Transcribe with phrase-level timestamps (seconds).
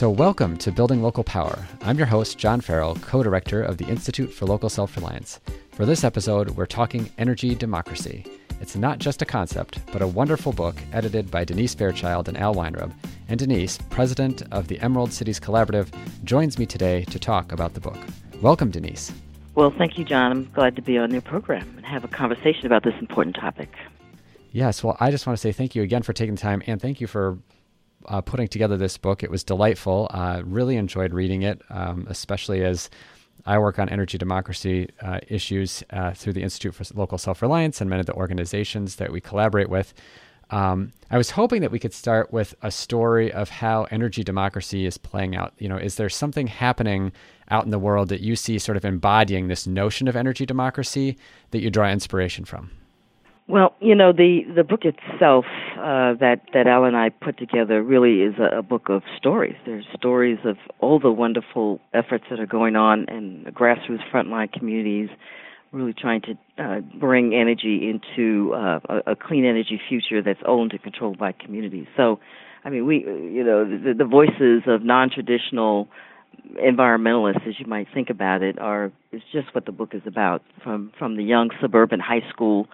[0.00, 1.58] So, welcome to Building Local Power.
[1.82, 5.40] I'm your host, John Farrell, co director of the Institute for Local Self Reliance.
[5.72, 8.24] For this episode, we're talking energy democracy.
[8.62, 12.54] It's not just a concept, but a wonderful book edited by Denise Fairchild and Al
[12.54, 12.94] Weinrub.
[13.28, 15.88] And Denise, president of the Emerald Cities Collaborative,
[16.24, 17.98] joins me today to talk about the book.
[18.40, 19.12] Welcome, Denise.
[19.54, 20.32] Well, thank you, John.
[20.32, 23.70] I'm glad to be on your program and have a conversation about this important topic.
[24.50, 26.80] Yes, well, I just want to say thank you again for taking the time and
[26.80, 27.36] thank you for
[28.06, 29.22] uh, putting together this book.
[29.22, 30.08] It was delightful.
[30.10, 32.90] Uh, really enjoyed reading it, um, especially as
[33.46, 37.80] I work on energy democracy uh, issues uh, through the Institute for Local Self Reliance
[37.80, 39.94] and many of the organizations that we collaborate with.
[40.50, 44.84] Um, I was hoping that we could start with a story of how energy democracy
[44.84, 45.54] is playing out.
[45.58, 47.12] You know, is there something happening
[47.50, 51.16] out in the world that you see sort of embodying this notion of energy democracy
[51.52, 52.70] that you draw inspiration from?
[53.50, 55.44] Well, you know, the the book itself
[55.76, 59.56] uh, that that Al and I put together really is a, a book of stories.
[59.66, 65.08] There's stories of all the wonderful efforts that are going on in grassroots frontline communities,
[65.72, 70.70] really trying to uh, bring energy into uh, a, a clean energy future that's owned
[70.70, 71.86] and controlled by communities.
[71.96, 72.20] So,
[72.64, 75.88] I mean, we, you know, the, the voices of non-traditional
[76.64, 80.40] environmentalists, as you might think about it, are is just what the book is about.
[80.62, 82.68] From from the young suburban high school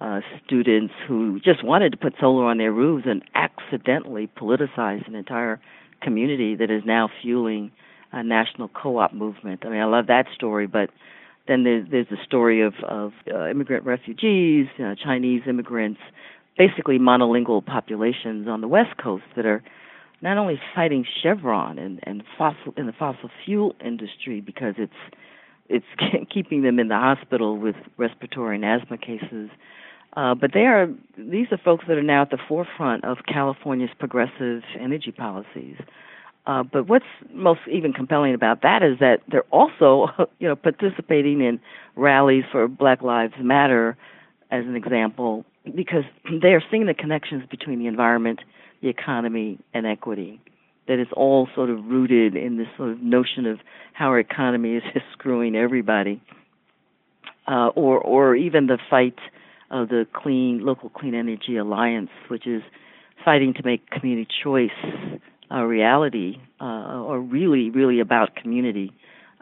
[0.00, 5.14] uh, students who just wanted to put solar on their roofs and accidentally politicized an
[5.14, 5.60] entire
[6.00, 7.72] community that is now fueling
[8.12, 9.64] a national co-op movement.
[9.66, 10.90] I mean, I love that story, but
[11.46, 16.00] then there's there's the story of of uh, immigrant refugees, uh, Chinese immigrants,
[16.56, 19.62] basically monolingual populations on the West Coast that are
[20.20, 24.92] not only fighting Chevron and and fossil in the fossil fuel industry because it's
[25.68, 25.86] it's
[26.32, 29.50] keeping them in the hospital with respiratory and asthma cases,
[30.14, 33.90] uh, but they are these are folks that are now at the forefront of California's
[33.98, 35.76] progressive energy policies.
[36.46, 37.04] Uh, but what's
[37.34, 40.08] most even compelling about that is that they're also,
[40.38, 41.60] you know, participating in
[41.94, 43.96] rallies for Black Lives Matter,
[44.50, 45.44] as an example,
[45.76, 46.04] because
[46.42, 48.40] they are seeing the connections between the environment,
[48.80, 50.40] the economy, and equity.
[50.86, 53.58] That is all sort of rooted in this sort of notion of
[53.92, 56.22] how our economy is just screwing everybody,
[57.46, 59.18] uh, or or even the fight
[59.70, 62.62] of the Clean Local Clean Energy Alliance, which is
[63.24, 64.70] fighting to make community choice
[65.50, 68.92] a reality, uh, or really, really about community,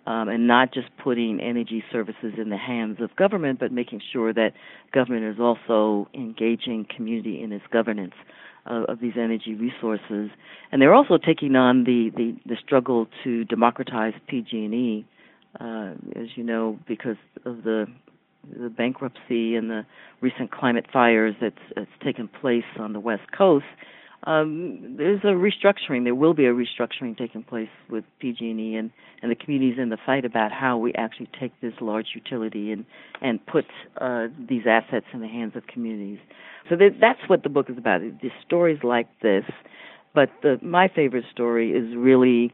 [0.06, 4.32] um, and not just putting energy services in the hands of government, but making sure
[4.32, 4.52] that
[4.92, 8.14] government is also engaging community in its governance
[8.66, 10.30] of, these energy resources.
[10.72, 15.06] And they're also taking on the, the, the struggle to democratize PG&E,
[15.60, 17.86] uh, as you know, because of the
[18.58, 19.86] the bankruptcy and the
[20.20, 23.64] recent climate fires that's, that's taken place on the West Coast,
[24.24, 26.04] um, there's a restructuring.
[26.04, 28.90] There will be a restructuring taking place with PG&E and,
[29.22, 32.84] and the communities in the fight about how we actually take this large utility and
[33.22, 33.64] and put
[34.00, 36.18] uh, these assets in the hands of communities.
[36.68, 38.00] So that, that's what the book is about.
[38.00, 39.44] The stories like this,
[40.14, 42.52] but the, my favorite story is really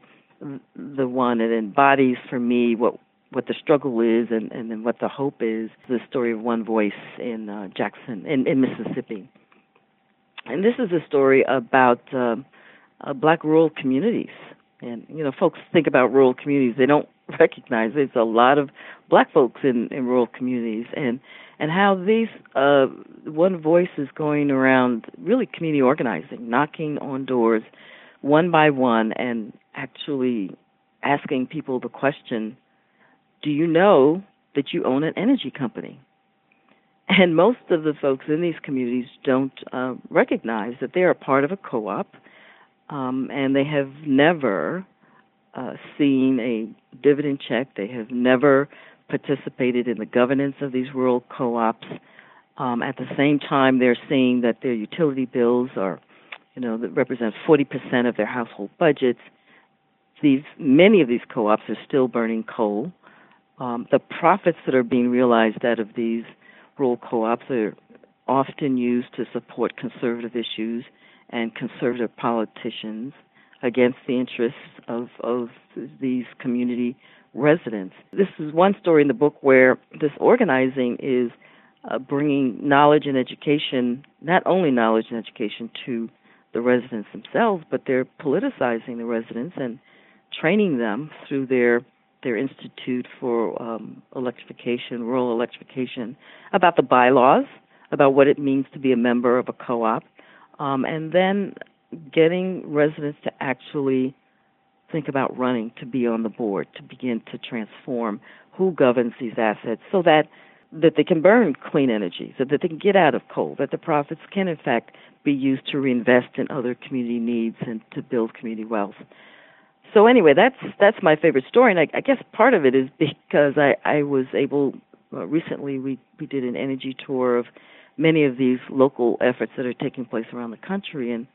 [0.75, 2.95] the one that embodies for me what
[3.33, 5.69] what the struggle is and, and then what the hope is.
[5.89, 9.29] The story of one voice in uh, Jackson, in, in Mississippi.
[10.45, 12.35] And this is a story about uh,
[13.01, 14.33] uh, black rural communities.
[14.81, 17.07] And, you know, folks think about rural communities, they don't
[17.39, 18.69] recognize there's a lot of
[19.09, 21.19] black folks in, in rural communities and
[21.59, 22.87] and how these uh,
[23.25, 27.61] one voice is going around really community organizing, knocking on doors
[28.21, 30.49] one by one and actually
[31.03, 32.57] asking people the question
[33.43, 34.23] do you know
[34.55, 35.99] that you own an energy company?
[37.09, 41.43] And most of the folks in these communities don't uh, recognize that they are part
[41.43, 42.15] of a co op
[42.89, 44.85] um, and they have never
[45.53, 47.75] uh, seen a dividend check.
[47.75, 48.69] They have never
[49.09, 51.85] participated in the governance of these rural co ops.
[52.57, 55.99] Um, at the same time, they're seeing that their utility bills are,
[56.55, 59.19] you know, that represent 40% of their household budgets.
[60.21, 62.93] These many of these co-ops are still burning coal.
[63.59, 66.23] Um, the profits that are being realized out of these
[66.77, 67.75] rural co-ops are
[68.27, 70.85] often used to support conservative issues
[71.29, 73.13] and conservative politicians
[73.61, 75.49] against the interests of, of
[76.01, 76.95] these community
[77.33, 77.95] residents.
[78.11, 81.31] This is one story in the book where this organizing is
[81.89, 86.09] uh, bringing knowledge and education, not only knowledge and education to
[86.53, 89.79] the residents themselves, but they're politicizing the residents and
[90.39, 91.81] training them through their
[92.23, 96.15] their Institute for um, Electrification, Rural Electrification,
[96.51, 97.45] about the bylaws,
[97.91, 100.03] about what it means to be a member of a co op,
[100.59, 101.53] um, and then
[102.11, 104.15] getting residents to actually
[104.91, 108.21] think about running to be on the board to begin to transform
[108.51, 110.23] who governs these assets so that
[110.71, 113.69] that they can burn clean energy, so that they can get out of coal, that
[113.69, 114.91] the profits can in fact
[115.23, 118.95] be used to reinvest in other community needs and to build community wealth.
[119.93, 122.89] So anyway, that's that's my favorite story, and I, I guess part of it is
[122.97, 124.73] because I I was able
[125.13, 127.45] uh, recently we we did an energy tour of
[127.95, 131.27] many of these local efforts that are taking place around the country, and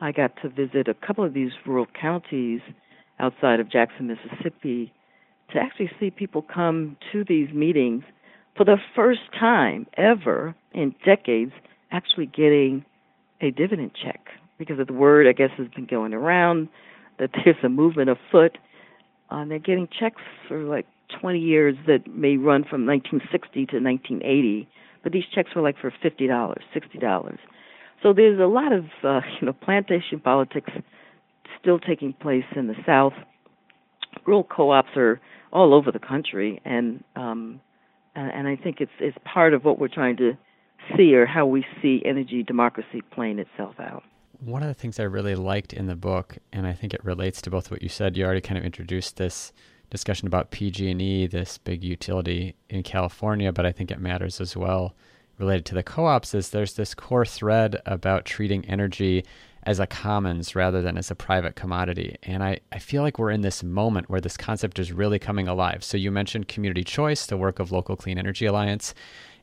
[0.00, 2.60] I got to visit a couple of these rural counties
[3.18, 4.92] outside of Jackson, Mississippi,
[5.52, 8.02] to actually see people come to these meetings
[8.56, 11.52] for the first time ever in decades
[11.92, 12.84] actually getting
[13.42, 14.20] a dividend check
[14.58, 16.68] because of the word I guess has been going around
[17.18, 18.58] that there's a movement afoot.
[19.30, 20.86] Uh, they're getting checks for like
[21.20, 24.68] 20 years that may run from 1960 to 1980,
[25.02, 27.38] but these checks were like for $50, $60.
[28.02, 30.70] So there's a lot of uh, you know plantation politics
[31.60, 33.14] still taking place in the South.
[34.26, 35.20] Rural co-ops are
[35.52, 37.60] all over the country, and um,
[38.14, 40.32] and I think it's it's part of what we're trying to
[40.96, 44.02] see or how we see energy democracy playing itself out.
[44.38, 47.40] One of the things I really liked in the book, and I think it relates
[47.42, 48.16] to both what you said.
[48.16, 49.52] You already kind of introduced this
[49.90, 54.94] discussion about PG&E, this big utility in California, but I think it matters as well
[55.38, 56.34] related to the co-ops.
[56.34, 59.24] Is there's this core thread about treating energy
[59.66, 62.16] as a commons rather than as a private commodity.
[62.22, 65.48] And I, I feel like we're in this moment where this concept is really coming
[65.48, 65.82] alive.
[65.82, 68.94] So you mentioned community choice, the work of Local Clean Energy Alliance,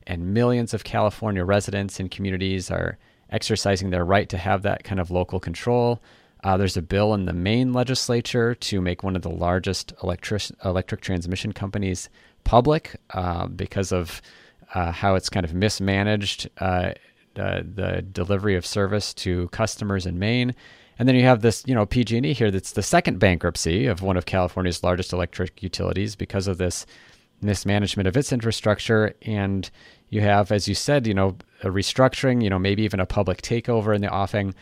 [0.06, 2.96] and millions of California residents and communities are
[3.30, 6.02] exercising their right to have that kind of local control.
[6.42, 10.42] Uh, there's a bill in the Maine legislature to make one of the largest electric
[10.64, 12.10] electric transmission companies
[12.44, 14.20] public uh, because of
[14.74, 16.92] uh, how it's kind of mismanaged uh,
[17.36, 20.54] uh, the delivery of service to customers in Maine.
[20.98, 24.16] And then you have this, you know, PG&E here that's the second bankruptcy of one
[24.16, 26.86] of California's largest electric utilities because of this
[27.40, 29.14] mismanagement of its infrastructure.
[29.22, 29.68] And
[30.10, 33.42] you have, as you said, you know, a restructuring, you know, maybe even a public
[33.42, 34.54] takeover in the offing.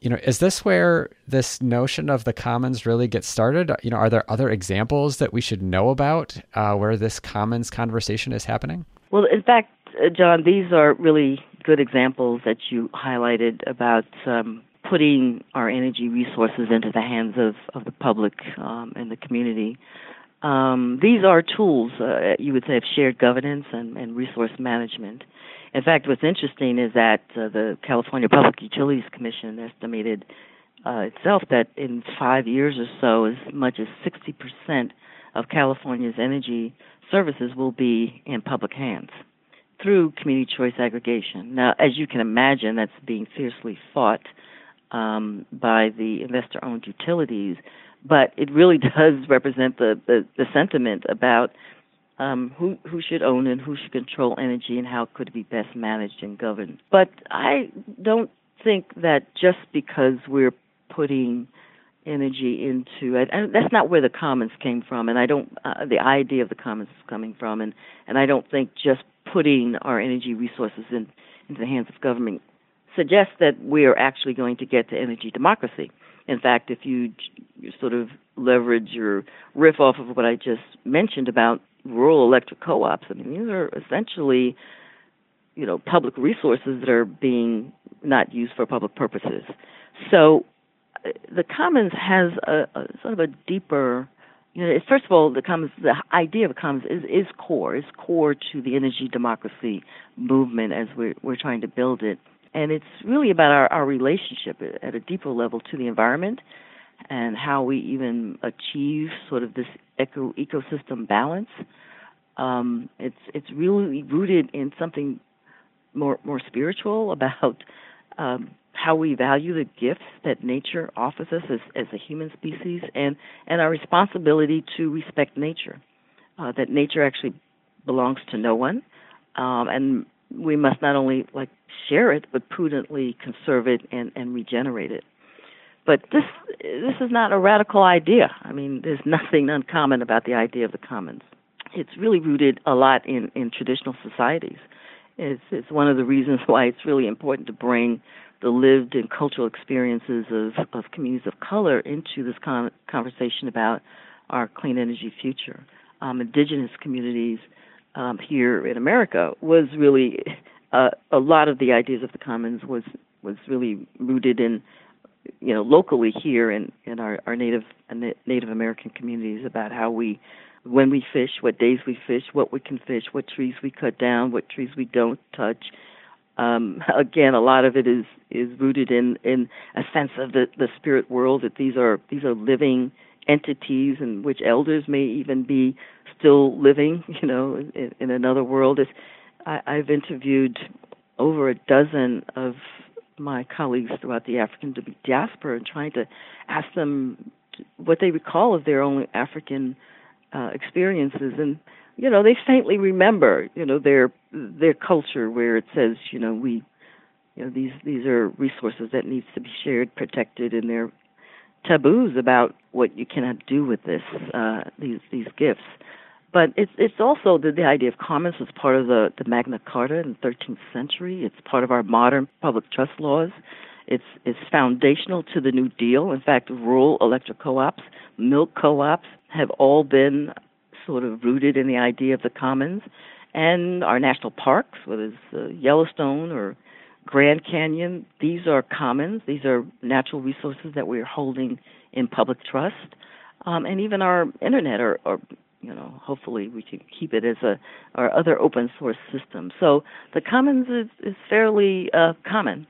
[0.00, 3.72] You know, is this where this notion of the commons really gets started?
[3.82, 7.70] You know, are there other examples that we should know about uh, where this commons
[7.70, 8.84] conversation is happening?
[9.10, 14.62] Well, in fact, uh, John, these are really good examples that you highlighted about um,
[14.88, 19.78] putting our energy resources into the hands of, of the public um, and the community.
[20.42, 25.24] Um, these are tools, uh, you would say, of shared governance and, and, resource management.
[25.74, 30.24] In fact, what's interesting is that uh, the California Public Utilities Commission estimated
[30.86, 33.88] uh, itself that in five years or so, as much as
[34.68, 34.90] 60%
[35.34, 36.74] of California's energy
[37.10, 39.10] services will be in public hands
[39.82, 41.56] through community choice aggregation.
[41.56, 44.22] Now, as you can imagine, that's being fiercely fought
[44.92, 47.56] um, by the investor owned utilities,
[48.04, 51.50] but it really does represent the, the, the sentiment about
[52.18, 55.42] um, who, who should own and who should control energy and how could it be
[55.42, 56.78] best managed and governed.
[56.90, 57.70] But I
[58.00, 58.30] don't
[58.62, 60.54] think that just because we're
[60.94, 61.48] putting
[62.06, 63.28] energy into it.
[63.32, 65.56] And that's not where the commons came from, and I don't.
[65.64, 67.74] Uh, the idea of the commons is coming from, and
[68.06, 71.06] and I don't think just putting our energy resources in
[71.48, 72.42] into the hands of government
[72.96, 75.90] suggests that we are actually going to get to energy democracy.
[76.26, 77.12] In fact, if you,
[77.60, 79.24] you sort of leverage your
[79.54, 83.68] riff off of what I just mentioned about rural electric co-ops, I mean these are
[83.68, 84.56] essentially
[85.54, 87.72] you know public resources that are being
[88.02, 89.42] not used for public purposes.
[90.10, 90.44] So
[91.04, 94.08] uh, the commons has a, a, sort of a deeper
[94.54, 97.76] you know first of all the commons the idea of the commons is is core
[97.76, 99.82] is core to the energy democracy
[100.16, 102.18] movement as we're we're trying to build it
[102.54, 106.40] and it's really about our, our relationship at a deeper level to the environment
[107.10, 109.66] and how we even achieve sort of this
[109.98, 111.48] eco ecosystem balance
[112.36, 115.20] um, it's it's really rooted in something
[115.92, 117.62] more more spiritual about
[118.18, 122.82] um, how we value the gifts that nature offers us as, as a human species
[122.94, 125.80] and, and our responsibility to respect nature.
[126.38, 127.32] Uh, that nature actually
[127.86, 128.82] belongs to no one,
[129.36, 130.04] um, and
[130.36, 131.48] we must not only like
[131.88, 135.04] share it but prudently conserve it and, and regenerate it.
[135.86, 136.24] But this
[136.60, 138.34] this is not a radical idea.
[138.42, 141.22] I mean, there's nothing uncommon about the idea of the commons.
[141.74, 144.58] It's really rooted a lot in, in traditional societies.
[145.18, 148.00] It's, it's one of the reasons why it's really important to bring
[148.40, 153.80] the lived and cultural experiences of, of communities of color into this con- conversation about
[154.30, 155.64] our clean energy future.
[156.00, 157.38] Um, indigenous communities
[157.94, 160.18] um, here in America was really
[160.72, 162.82] uh, a lot of the ideas of the commons was
[163.22, 164.62] was really rooted in
[165.40, 167.62] you know, locally here in in our our native
[168.26, 170.20] Native American communities about how we
[170.64, 173.98] when we fish, what days we fish, what we can fish, what trees we cut
[173.98, 175.66] down, what trees we don't touch.
[176.38, 180.46] Um, again, a lot of it is is rooted in in a sense of the
[180.58, 182.92] the spirit world that these are these are living
[183.28, 185.76] entities and which elders may even be
[186.18, 188.78] still living, you know, in, in another world.
[188.78, 188.90] It's,
[189.46, 190.58] I, I've interviewed
[191.18, 192.54] over a dozen of
[193.18, 196.06] my colleagues throughout the African diaspora and trying to
[196.48, 197.30] ask them
[197.76, 199.76] what they recall of their own African
[200.32, 201.58] uh, experiences, and
[201.96, 206.34] you know they faintly remember, you know, their their culture where it says, you know,
[206.34, 206.62] we,
[207.36, 210.92] you know, these these are resources that needs to be shared, protected, and there are
[211.64, 214.02] taboos about what you cannot do with this
[214.34, 215.62] uh, these these gifts.
[216.34, 219.60] But it's it's also the, the idea of commons was part of the, the Magna
[219.60, 221.24] Carta in the 13th century.
[221.24, 223.30] It's part of our modern public trust laws.
[223.86, 226.10] It's it's foundational to the New Deal.
[226.10, 227.84] In fact, rural electric co-ops,
[228.18, 230.34] milk co-ops have all been
[230.84, 232.82] sort of rooted in the idea of the commons.
[233.32, 236.56] And our national parks, whether it's uh, Yellowstone or
[237.06, 239.22] Grand Canyon, these are commons.
[239.26, 241.60] These are natural resources that we're holding
[241.92, 242.96] in public trust.
[243.46, 245.20] Um, and even our internet or, or
[245.64, 247.58] you know, hopefully we can keep it as a
[247.94, 249.50] our other open source system.
[249.58, 252.66] So the commons is, is fairly uh, common,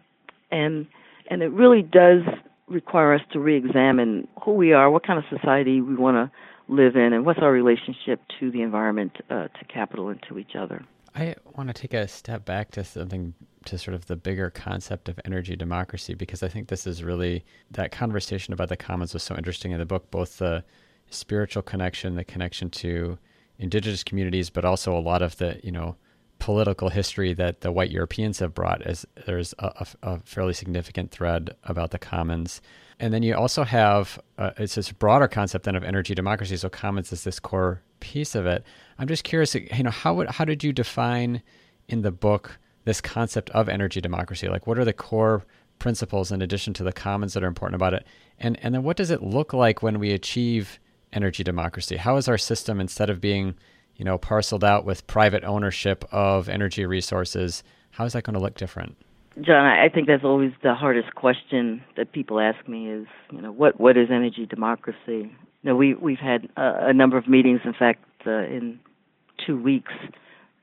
[0.51, 0.87] and
[1.31, 2.23] and it really does
[2.67, 6.97] require us to re-examine who we are, what kind of society we want to live
[6.97, 10.85] in, and what's our relationship to the environment, uh, to capital, and to each other.
[11.15, 13.35] I want to take a step back to something
[13.67, 17.45] to sort of the bigger concept of energy democracy because I think this is really
[17.71, 20.65] that conversation about the commons was so interesting in the book, both the
[21.11, 23.19] spiritual connection, the connection to
[23.59, 25.97] indigenous communities, but also a lot of the you know
[26.39, 28.83] political history that the white Europeans have brought.
[28.83, 32.61] As there's a, a, fairly significant thread about the commons,
[32.99, 36.57] and then you also have uh, it's this broader concept then of energy democracy.
[36.57, 38.65] So commons is this core piece of it.
[38.99, 41.43] I'm just curious, you know, how would, how did you define
[41.89, 44.49] in the book this concept of energy democracy?
[44.49, 45.45] Like, what are the core
[45.79, 48.07] principles in addition to the commons that are important about it?
[48.39, 50.79] And and then what does it look like when we achieve
[51.15, 51.97] energy democracy?
[51.97, 53.55] How is our system instead of being,
[53.97, 58.41] you know, parceled out with private ownership of energy resources, how is that going to
[58.41, 58.97] look different?
[59.41, 63.51] John, I think that's always the hardest question that people ask me is, you know,
[63.51, 64.97] what what is energy democracy?
[65.07, 65.31] You
[65.63, 67.61] know, we we've had a, a number of meetings.
[67.65, 68.79] In fact, uh, in
[69.45, 69.93] two weeks,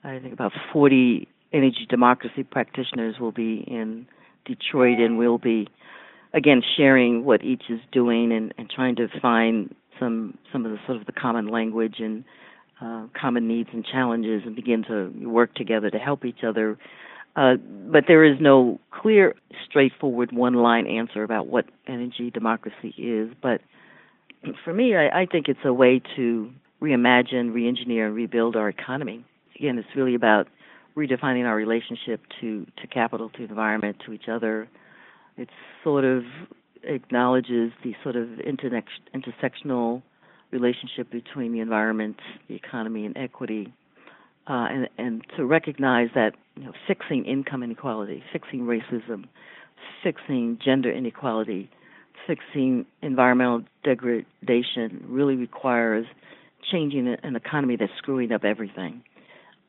[0.05, 4.07] I think about 40 energy democracy practitioners will be in
[4.45, 5.67] Detroit, and we'll be
[6.33, 10.79] again sharing what each is doing and, and trying to find some some of the
[10.85, 12.25] sort of the common language and
[12.81, 16.77] uh, common needs and challenges and begin to work together to help each other.
[17.35, 17.53] Uh,
[17.89, 19.35] but there is no clear,
[19.69, 23.29] straightforward, one-line answer about what energy democracy is.
[23.41, 23.61] But
[24.65, 29.23] for me, I, I think it's a way to reimagine, re-engineer, and rebuild our economy.
[29.57, 30.47] Again, it's really about
[30.97, 34.67] redefining our relationship to to capital, to the environment, to each other.
[35.37, 35.51] It's
[35.83, 36.23] sort of
[36.83, 40.01] acknowledges the sort of intersectional
[40.51, 43.73] relationship between the environment, the economy, and equity,
[44.47, 49.25] uh, and, and to recognize that you know, fixing income inequality, fixing racism,
[50.03, 51.69] fixing gender inequality,
[52.27, 56.05] fixing environmental degradation really requires
[56.71, 59.03] changing an economy that's screwing up everything.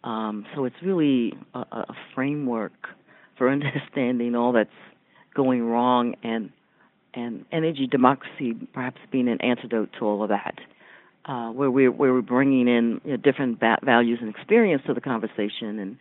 [0.04, 2.73] Um, so it's really a, a framework
[3.38, 4.71] for understanding all that's
[5.35, 6.50] going wrong and
[7.14, 10.59] and energy democracy perhaps being an antidote to all of that,
[11.26, 15.00] uh, where we're where we're bringing in you know, different values and experience to the
[15.00, 15.97] conversation, and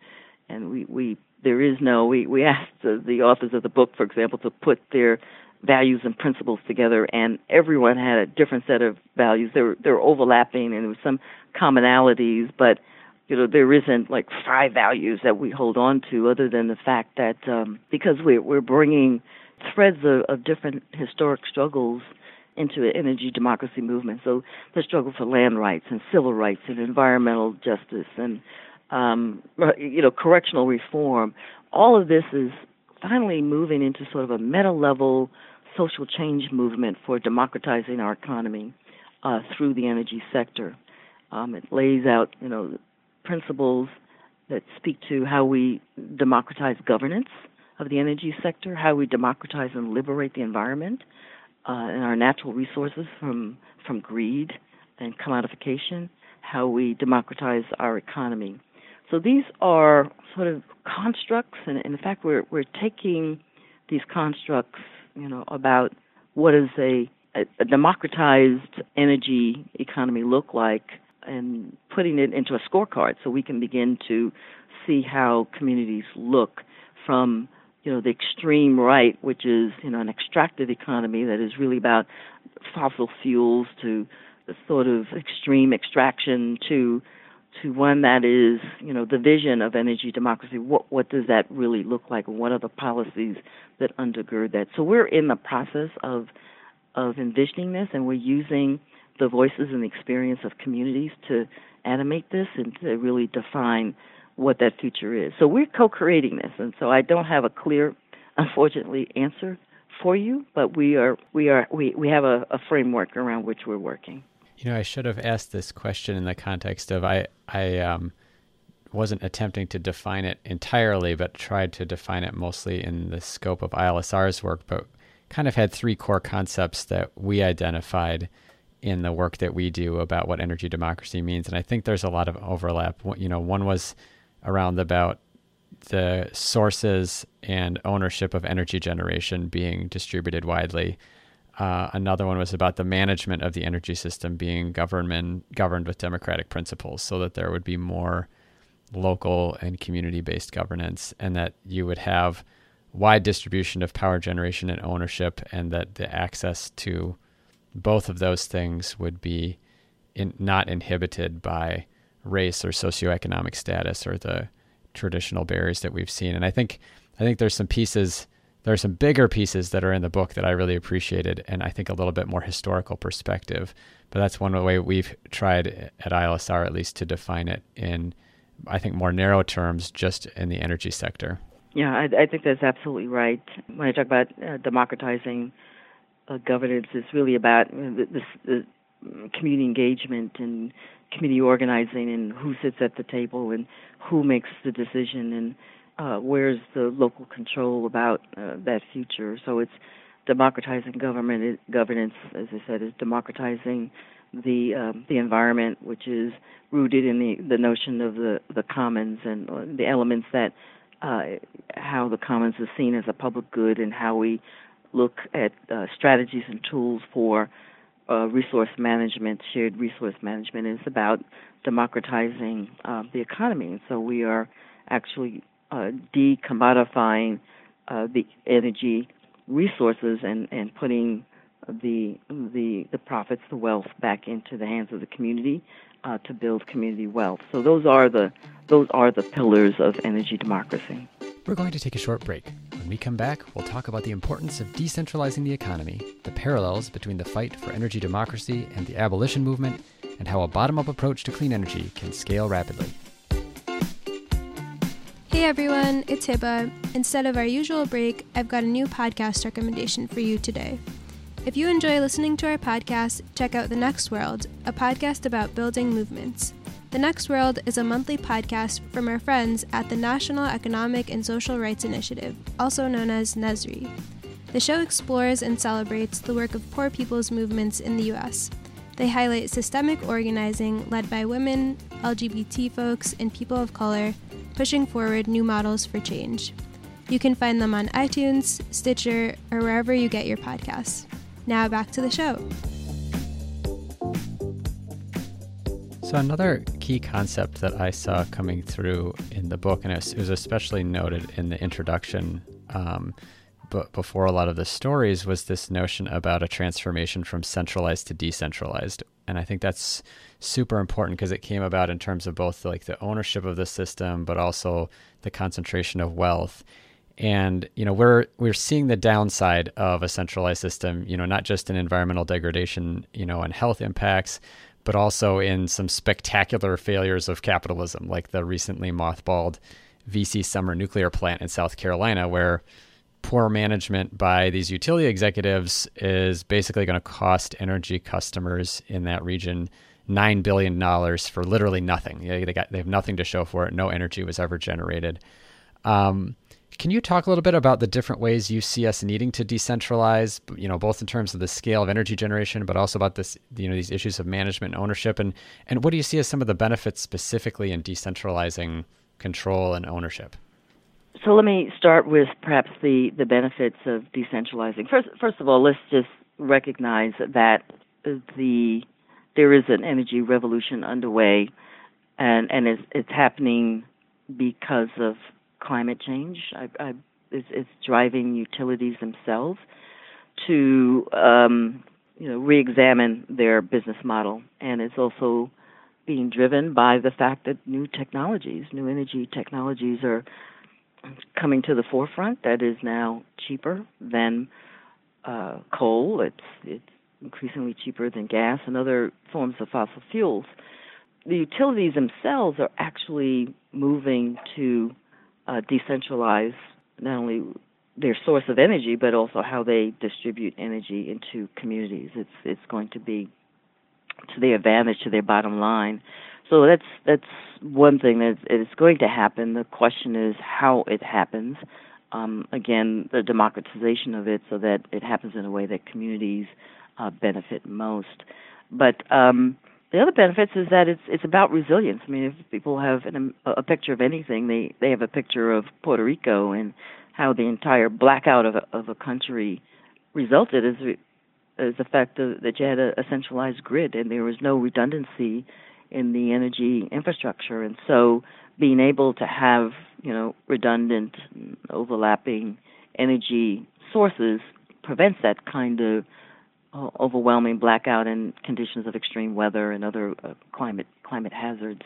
[0.50, 3.92] and we, we there is no we we asked the, the authors of the book,
[3.96, 5.20] for example, to put their
[5.64, 9.52] values and principles together, and everyone had a different set of values.
[9.54, 11.20] They were they were overlapping, and there were some
[11.60, 12.80] commonalities, but
[13.28, 16.78] you know there isn't like five values that we hold on to, other than the
[16.78, 19.22] fact that um, because we're we're bringing
[19.74, 22.02] threads of, of different historic struggles
[22.58, 24.22] into an energy democracy movement.
[24.24, 24.44] So
[24.76, 28.42] the struggle for land rights and civil rights and environmental justice and
[28.90, 29.42] um,
[29.78, 31.34] you know correctional reform.
[31.72, 32.52] All of this is
[33.02, 35.30] finally moving into sort of a meta level
[35.78, 38.74] social change movement for democratizing our economy
[39.24, 40.76] uh, through the energy sector.
[41.32, 42.78] Um, it lays out you know
[43.24, 43.88] principles
[44.50, 45.82] that speak to how we
[46.18, 47.30] democratize governance
[47.82, 51.04] of the energy sector, how we democratize and liberate the environment
[51.68, 54.52] uh, and our natural resources from from greed
[55.00, 56.10] and commodification,
[56.42, 58.60] how we democratize our economy.
[59.10, 63.40] So these are sort of constructs, and in fact, we're we're taking
[63.90, 64.80] these constructs,
[65.16, 65.94] you know, about
[66.34, 70.92] what does a, a democratized energy economy look like
[71.24, 74.32] and putting it into a scorecard so we can begin to
[74.88, 76.62] see how communities look
[77.06, 77.48] from
[77.84, 81.78] you know the extreme right, which is you know an extractive economy that is really
[81.78, 82.06] about
[82.74, 84.06] fossil fuels to
[84.48, 87.02] the sort of extreme extraction to
[87.62, 90.58] to one that is you know the vision of energy democracy.
[90.58, 92.28] What what does that really look like?
[92.28, 93.36] What are the policies
[93.80, 94.68] that undergird that?
[94.76, 96.28] So we're in the process of
[96.96, 98.80] of envisioning this, and we're using
[99.20, 101.46] the voices and the experience of communities to
[101.86, 103.96] animate this and to really define
[104.36, 105.34] what that future is.
[105.40, 107.96] So we're co-creating this, and so I don't have a clear,
[108.38, 109.58] unfortunately, answer
[110.02, 113.62] for you, but we are we are we, we have a, a framework around which
[113.68, 114.24] we're working.
[114.58, 118.12] You know, I should have asked this question in the context of I I um,
[118.92, 123.62] wasn't attempting to define it entirely, but tried to define it mostly in the scope
[123.62, 124.88] of ILSR's work, but
[125.30, 128.30] kind of had three core concepts that we identified
[128.82, 132.04] in the work that we do about what energy democracy means, and I think there's
[132.04, 133.02] a lot of overlap.
[133.16, 133.96] You know, one was
[134.44, 135.20] around about
[135.90, 140.98] the sources and ownership of energy generation being distributed widely.
[141.60, 145.98] Uh, another one was about the management of the energy system being government governed with
[145.98, 148.28] democratic principles, so that there would be more
[148.94, 152.44] local and community-based governance, and that you would have
[152.94, 157.16] wide distribution of power generation and ownership, and that the access to
[157.74, 159.58] both of those things would be
[160.14, 161.86] in, not inhibited by
[162.24, 164.50] race or socioeconomic status or the
[164.94, 166.36] traditional barriers that we've seen.
[166.36, 166.80] And I think
[167.20, 168.28] I think there's some pieces
[168.64, 171.64] there are some bigger pieces that are in the book that I really appreciated and
[171.64, 173.74] I think a little bit more historical perspective.
[174.12, 178.14] But that's one way we've tried at ILSR at least to define it in
[178.68, 181.40] I think more narrow terms just in the energy sector.
[181.74, 183.42] Yeah, I, I think that's absolutely right.
[183.68, 185.52] When I talk about uh, democratizing
[186.28, 188.66] uh, governance, it's really about uh, this, the
[189.34, 190.74] community engagement and
[191.12, 193.66] committee organizing and who sits at the table and
[194.10, 195.56] who makes the decision and
[196.00, 199.38] uh, where's the local control about uh, that future.
[199.46, 199.72] So it's
[200.26, 203.92] democratizing government governance, as I said, is democratizing
[204.34, 206.32] the um, the environment, which is
[206.72, 210.54] rooted in the the notion of the the commons and uh, the elements that
[211.02, 211.24] uh,
[211.76, 214.42] how the commons is seen as a public good and how we
[214.94, 217.50] look at uh, strategies and tools for
[218.10, 221.24] uh, resource management, shared resource management, is about
[221.64, 223.68] democratizing uh, the economy.
[223.68, 224.50] And so we are
[224.90, 227.40] actually uh, decommodifying
[227.88, 229.08] uh, the energy
[229.48, 231.26] resources and, and putting
[231.68, 235.62] the, the the profits, the wealth, back into the hands of the community
[236.04, 237.40] uh, to build community wealth.
[237.52, 238.32] So those are the
[238.68, 241.08] those are the pillars of energy democracy.
[241.46, 242.46] We're going to take a short break.
[242.82, 246.90] When we come back, we'll talk about the importance of decentralizing the economy, the parallels
[246.90, 249.86] between the fight for energy democracy and the abolition movement,
[250.18, 252.88] and how a bottom up approach to clean energy can scale rapidly.
[255.28, 256.72] Hey everyone, it's Hiba.
[256.96, 260.80] Instead of our usual break, I've got a new podcast recommendation for you today.
[261.46, 265.54] If you enjoy listening to our podcast, check out The Next World, a podcast about
[265.54, 266.56] building movements.
[266.92, 271.26] The Next World is a monthly podcast from our friends at the National Economic and
[271.26, 273.90] Social Rights Initiative, also known as NESRI.
[274.52, 278.50] The show explores and celebrates the work of poor people's movements in the U.S.
[278.98, 284.14] They highlight systemic organizing led by women, LGBT folks, and people of color,
[284.56, 286.54] pushing forward new models for change.
[287.08, 291.06] You can find them on iTunes, Stitcher, or wherever you get your podcasts.
[291.48, 292.50] Now back to the show.
[296.12, 300.30] So, another key concept that I saw coming through in the book, and it was
[300.30, 303.16] especially noted in the introduction, um,
[303.70, 308.08] but before a lot of the stories, was this notion about a transformation from centralized
[308.08, 309.04] to decentralized.
[309.26, 310.04] And I think that's
[310.42, 313.66] super important because it came about in terms of both like the ownership of the
[313.66, 314.90] system, but also
[315.22, 316.62] the concentration of wealth.
[317.18, 321.06] And you know we're we're seeing the downside of a centralized system.
[321.08, 324.42] You know, not just in environmental degradation, you know, and health impacts,
[324.84, 329.60] but also in some spectacular failures of capitalism, like the recently mothballed
[330.10, 332.64] VC Summer nuclear plant in South Carolina, where
[333.22, 339.24] poor management by these utility executives is basically going to cost energy customers in that
[339.24, 339.70] region
[340.08, 342.28] nine billion dollars for literally nothing.
[342.28, 343.74] They, got they have nothing to show for it.
[343.74, 345.20] No energy was ever generated.
[345.86, 346.36] Um,
[346.78, 349.46] can you talk a little bit about the different ways you see us needing to
[349.46, 353.16] decentralize, you know, both in terms of the scale of energy generation, but also about
[353.16, 355.34] this, you know, these issues of management and ownership, and
[355.68, 358.86] and what do you see as some of the benefits specifically in decentralizing
[359.20, 360.36] control and ownership?
[361.24, 364.90] So let me start with perhaps the the benefits of decentralizing.
[364.90, 366.08] First, first of all, let's just
[366.38, 367.64] recognize that
[368.04, 368.82] the
[369.36, 371.50] there is an energy revolution underway,
[372.18, 373.84] and and it's, it's happening
[374.36, 375.16] because of
[375.62, 376.38] climate change.
[376.56, 376.94] I, I,
[377.32, 379.60] it's, it's driving utilities themselves
[380.48, 381.84] to um,
[382.18, 385.50] you know re-examine their business model, and it's also
[386.06, 390.24] being driven by the fact that new technologies, new energy technologies, are
[391.40, 392.44] coming to the forefront.
[392.44, 394.48] That is now cheaper than
[395.26, 396.22] uh, coal.
[396.22, 396.84] It's it's
[397.22, 400.46] increasingly cheaper than gas and other forms of fossil fuels.
[401.26, 404.92] The utilities themselves are actually moving to
[405.52, 406.56] uh, decentralize
[407.00, 407.44] not only
[407.98, 412.10] their source of energy, but also how they distribute energy into communities.
[412.16, 413.30] It's it's going to be
[414.34, 416.02] to their advantage to their bottom line.
[416.50, 419.54] So that's that's one thing that is going to happen.
[419.54, 421.58] The question is how it happens.
[422.14, 426.46] Um, again, the democratization of it, so that it happens in a way that communities
[426.98, 428.24] uh, benefit most.
[428.72, 429.58] But um,
[429.92, 432.02] the other benefits is that it's it's about resilience.
[432.08, 435.52] I mean, if people have an, a picture of anything, they they have a picture
[435.52, 436.74] of Puerto Rico and
[437.14, 439.62] how the entire blackout of a, of a country
[440.14, 440.76] resulted as
[441.58, 445.46] as the fact that you had a, a centralized grid and there was no redundancy
[445.92, 448.24] in the energy infrastructure, and so
[448.58, 451.16] being able to have you know redundant,
[451.70, 452.58] overlapping
[452.98, 454.40] energy sources
[454.84, 456.06] prevents that kind of
[456.74, 461.82] overwhelming blackout and conditions of extreme weather and other uh, climate climate hazards.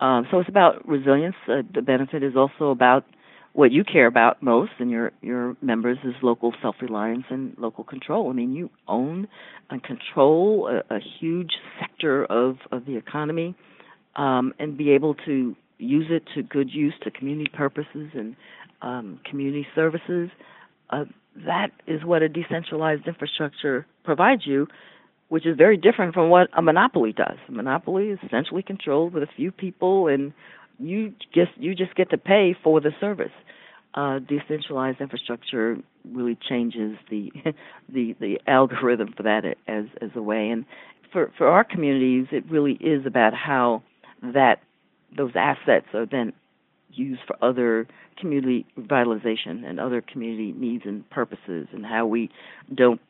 [0.00, 1.36] Um, so it's about resilience.
[1.48, 3.04] Uh, the benefit is also about
[3.52, 8.30] what you care about most and your your members is local self-reliance and local control.
[8.30, 9.26] I mean, you own
[9.70, 13.54] and control a, a huge sector of of the economy,
[14.16, 18.36] um, and be able to use it to good use to community purposes and
[18.82, 20.30] um, community services.
[20.90, 21.04] Uh,
[21.46, 24.66] that is what a decentralized infrastructure provides you,
[25.28, 27.38] which is very different from what a monopoly does.
[27.48, 30.32] A monopoly is essentially controlled with a few people, and
[30.80, 33.30] you just you just get to pay for the service.
[33.94, 35.76] Uh, decentralized infrastructure
[36.12, 37.30] really changes the
[37.88, 40.48] the the algorithm for that as as a way.
[40.48, 40.64] And
[41.12, 43.84] for for our communities, it really is about how
[44.22, 44.56] that
[45.16, 46.32] those assets are then
[46.92, 47.86] used for other
[48.18, 52.28] community revitalization and other community needs and purposes, and how we
[52.74, 53.00] don't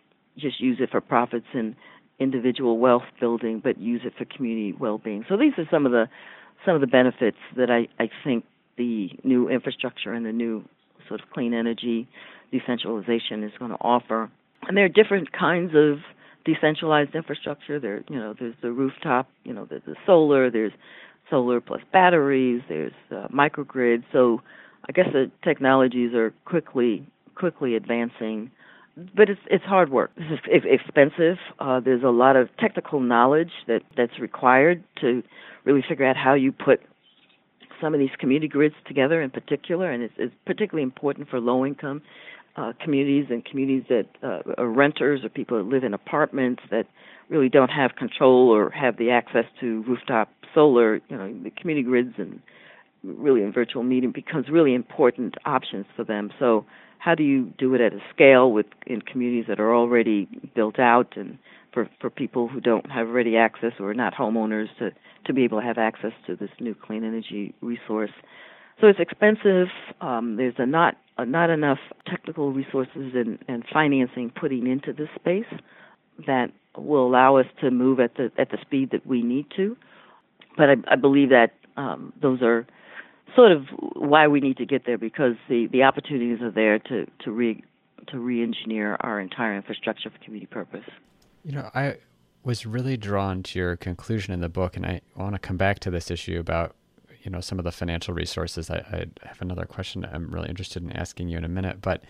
[0.40, 1.74] just use it for profits and
[2.18, 5.24] individual wealth building, but use it for community well-being.
[5.28, 6.08] So these are some of the
[6.66, 8.44] some of the benefits that I, I think
[8.76, 10.64] the new infrastructure and the new
[11.08, 12.06] sort of clean energy
[12.52, 14.30] decentralization is going to offer.
[14.68, 15.98] And there are different kinds of
[16.44, 17.80] decentralized infrastructure.
[17.80, 20.72] There, you know, there's the rooftop, you know, there's the solar, there's
[21.30, 24.04] solar plus batteries, there's uh, microgrids.
[24.12, 24.42] So
[24.88, 28.50] I guess the technologies are quickly quickly advancing,
[28.96, 30.10] but it's it's hard work.
[30.16, 31.38] It's expensive.
[31.58, 35.22] Uh, there's a lot of technical knowledge that that's required to
[35.64, 36.80] really figure out how you put
[37.80, 41.64] some of these community grids together in particular, and it's, it's particularly important for low
[41.64, 42.02] income
[42.56, 46.86] uh, communities and communities that uh, are renters or people that live in apartments that
[47.28, 50.96] really don't have control or have the access to rooftop solar.
[51.08, 52.40] You know, the community grids and
[53.02, 56.30] really in virtual metering becomes really important options for them.
[56.38, 56.66] So
[57.00, 60.78] how do you do it at a scale with in communities that are already built
[60.78, 61.38] out and
[61.72, 64.90] for for people who don't have ready access or are not homeowners to
[65.26, 68.10] to be able to have access to this new clean energy resource.
[68.80, 69.68] So it's expensive.
[70.00, 75.08] Um, there's a not a not enough technical resources and, and financing putting into this
[75.14, 75.60] space
[76.26, 79.76] that will allow us to move at the at the speed that we need to.
[80.56, 82.66] But I, I believe that um, those are
[83.34, 83.64] sort of
[83.94, 87.62] why we need to get there because the, the opportunities are there to to re
[88.08, 90.84] to re-engineer our entire infrastructure for community purpose.
[91.44, 91.98] You know, I
[92.42, 95.78] was really drawn to your conclusion in the book, and I want to come back
[95.80, 96.74] to this issue about
[97.22, 98.70] you know some of the financial resources.
[98.70, 98.78] I,
[99.22, 102.02] I have another question I'm really interested in asking you in a minute, but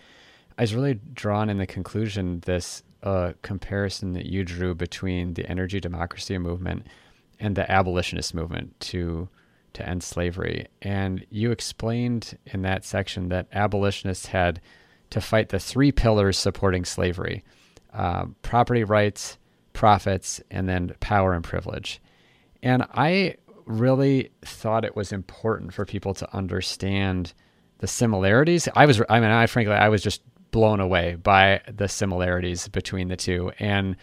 [0.57, 5.47] I was really drawn in the conclusion this uh, comparison that you drew between the
[5.49, 6.85] energy democracy movement
[7.39, 9.27] and the abolitionist movement to
[9.73, 10.67] to end slavery.
[10.81, 14.61] And you explained in that section that abolitionists had
[15.11, 17.43] to fight the three pillars supporting slavery
[17.93, 19.37] uh, property rights,
[19.73, 22.01] profits, and then power and privilege.
[22.63, 27.33] And I really thought it was important for people to understand
[27.79, 28.69] the similarities.
[28.75, 33.07] I was, I mean, I frankly, I was just blown away by the similarities between
[33.07, 33.95] the two and